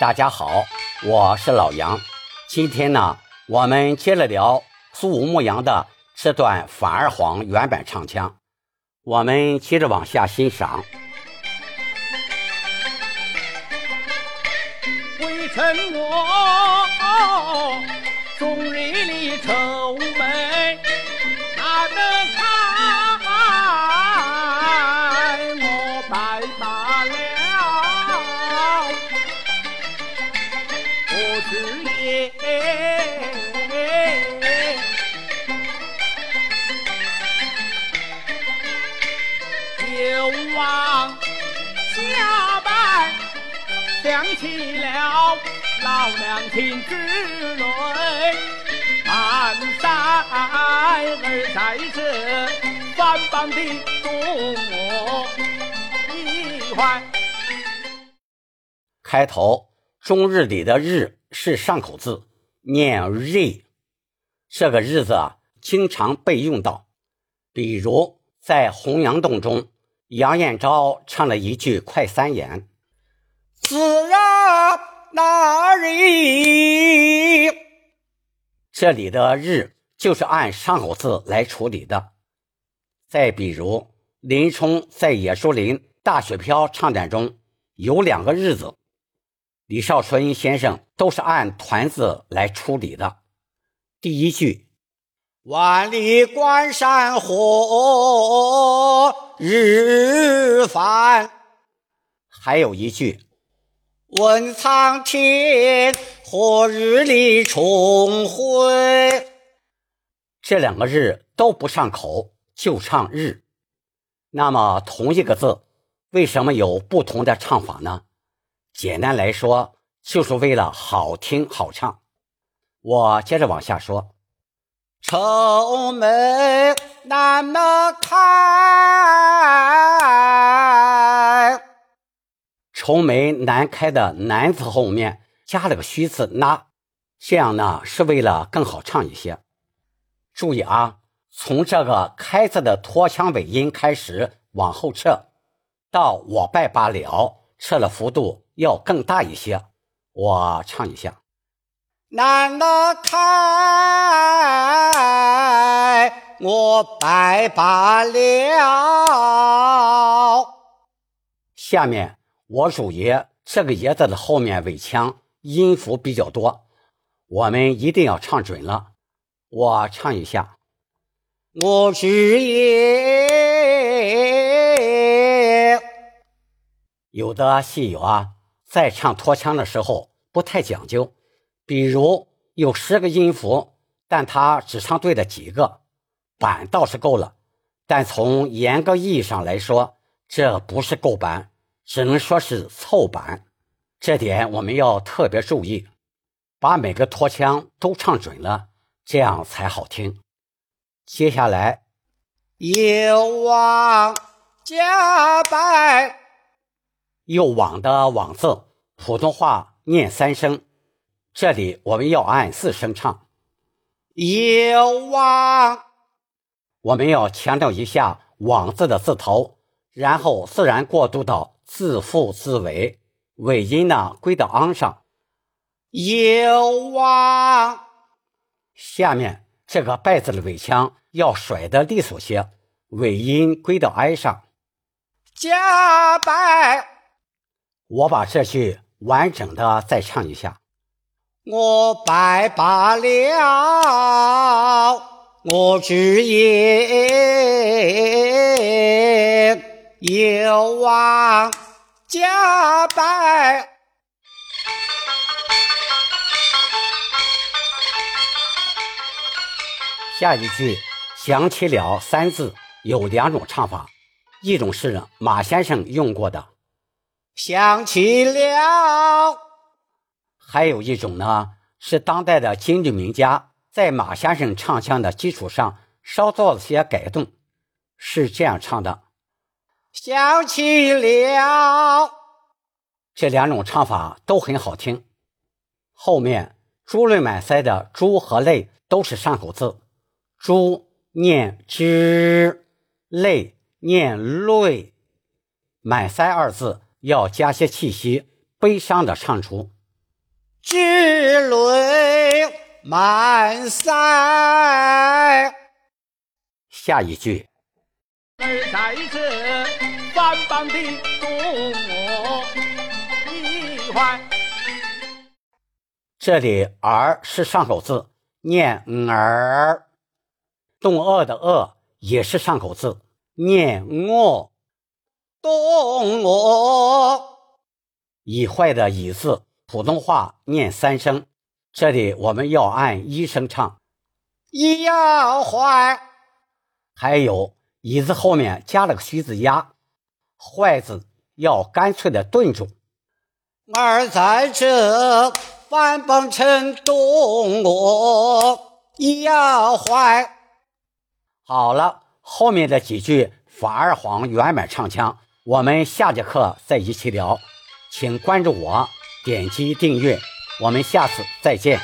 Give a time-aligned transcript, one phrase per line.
[0.00, 0.64] 大家好，
[1.04, 2.00] 我是老杨。
[2.48, 4.60] 今天呢，我们接着聊
[4.92, 5.86] 苏武牧羊的
[6.16, 8.36] 这段反二黄原版唱腔。
[9.04, 10.84] 我们接着往下欣赏。
[15.20, 16.86] 为臣我
[39.96, 41.18] 又往
[41.94, 43.12] 下拜，
[44.02, 45.36] 想起了
[45.82, 46.94] 老娘亲之
[47.56, 47.62] 泪，
[49.04, 50.34] 满腮儿
[51.54, 51.56] 在
[51.94, 51.98] 这
[52.96, 53.56] 翻榜的
[54.02, 54.06] 中
[54.70, 55.26] 我
[56.14, 56.16] 一
[56.74, 57.02] 怀。
[59.02, 59.68] 开头
[60.00, 62.22] “中日”里的“日”是上口字，
[62.62, 63.64] 念“日”。
[64.48, 66.86] 这个日子啊，经常被用到，
[67.52, 69.66] 比如在《洪阳洞》中。
[70.08, 72.68] 杨彦昭唱了一句快三言
[73.58, 73.76] ：“自
[74.08, 74.78] 然
[75.12, 77.50] 那日。”
[78.70, 82.12] 这里的“日”就是按上口字来处理的。
[83.08, 83.88] 再比如
[84.20, 87.38] 林冲在野树林大雪飘唱段中
[87.74, 88.76] 有两个“日”子，
[89.66, 93.18] 李少春先生都是按团字来处理的。
[94.00, 94.68] 第一句。
[95.44, 101.30] 万里关山火日返，
[102.30, 103.20] 还有一句
[104.06, 105.94] 问苍天
[106.24, 109.28] 何日里重回。
[110.40, 113.44] 这两个日都不上口，就唱日。
[114.30, 115.60] 那么同一个字，
[116.12, 118.04] 为什么有不同的唱法呢？
[118.74, 122.00] 简单来说，就是为了好听好唱。
[122.80, 124.10] 我接着往下说。
[125.00, 128.10] 愁眉难么开，
[132.72, 136.66] 愁眉难开的“难”字后面加了个虚字“那”，
[137.20, 139.38] 这样呢是为了更好唱一些。
[140.32, 140.96] 注意啊，
[141.30, 145.26] 从这个“开”字的拖腔尾音开始往后撤，
[145.92, 149.64] 到我拜罢了，撤了幅度要更大一些。
[150.12, 151.20] 我唱一下。
[152.08, 153.18] 难得开，
[156.40, 158.14] 我拜罢了。
[161.56, 166.68] 下面我主爷这个爷字的后面尾腔音符比较多，
[167.26, 168.92] 我们一定要唱准了。
[169.50, 170.56] 我唱一下，
[171.52, 172.94] 我主爷。
[177.10, 178.33] 有的戏友啊，
[178.74, 181.14] 在唱拖腔的时候不太讲究。
[181.64, 183.74] 比如有十个音符，
[184.08, 185.82] 但他只唱对了几个，
[186.38, 187.36] 板倒是够了，
[187.86, 191.52] 但从严格意义上来说，这不是够板，
[191.84, 193.44] 只能说是凑板。
[194.00, 195.86] 这点我们要特别注意，
[196.58, 198.70] 把每个拖腔都唱准了，
[199.04, 200.18] 这样才好听。
[201.06, 201.84] 接下来，
[202.56, 204.16] 又往
[204.64, 206.23] 加拜，
[207.24, 208.64] 又往的往字，
[208.96, 210.62] 普通话念三声。
[211.32, 213.26] 这里我们要按四声唱，
[214.14, 215.84] 有往，
[216.80, 219.58] 我们要强调一下“往”字的字头，
[219.90, 223.00] 然后自然过渡到字腹字尾，
[223.34, 225.02] 尾音呢归到昂上。
[225.90, 227.80] 有往，
[228.74, 232.48] 下面这个“拜”字的尾腔要甩得利索些，
[232.90, 234.44] 尾音归到哀上。
[235.34, 236.93] 加拜，
[237.88, 240.56] 我把这句完整的再唱一下。
[241.44, 243.02] 我拜罢了，
[245.44, 247.52] 我只言
[250.00, 251.52] 有往
[252.08, 253.68] 加拜。
[260.18, 260.78] 下一句
[261.18, 262.54] 想起了三字
[262.84, 263.86] 有两种唱法，
[264.42, 266.46] 一种是马先生用过的，
[267.34, 269.38] 想起了。
[270.36, 277.32] 还有一种呢，是当代的京剧名家在马先生唱腔的基础上稍做了些改动，
[277.96, 279.02] 是这样唱的：
[279.92, 282.10] 想起了。
[283.14, 285.04] 这两种唱法都很好听。
[285.92, 289.80] 后面“珠泪满腮”的“珠”和“泪”都是上口字
[290.36, 292.66] ，“珠”念“之
[293.08, 294.94] ”，“泪”念“泪
[295.80, 299.70] ”，“满腮”二字要加些气息，悲伤的唱出。
[300.62, 302.50] 之泪
[302.82, 305.52] 满腮。
[306.70, 307.46] 下一句，
[308.38, 309.66] 儿在这
[310.14, 310.72] 繁忙的
[311.20, 311.28] 动
[311.90, 312.42] 我
[313.30, 314.18] 一环。
[316.18, 318.08] 这里“儿”是上口字，
[318.40, 319.84] 念“儿”；
[320.80, 323.02] 动恶的“恶”也是上口字，
[323.34, 324.52] 念“我”。
[325.44, 327.38] 动我
[328.22, 331.26] 已坏的“已”字，普通话念三声，
[331.70, 333.76] 这里我们要按一声唱。
[334.50, 336.00] 一要坏，
[336.94, 337.52] 还有
[337.82, 339.72] “已”字后面加了个虚字压
[340.40, 341.02] ，“坏”字
[341.34, 342.66] 要干脆的顿住。
[343.74, 345.30] 儿在这
[345.68, 350.38] 翻蹦成动我一要坏。
[351.42, 355.18] 好了，后面的几句法二黄圆满唱腔。
[355.46, 357.38] 我们下节课再一起聊，
[357.90, 358.88] 请关注我，
[359.26, 360.18] 点击订阅，
[360.58, 361.78] 我们下次再见。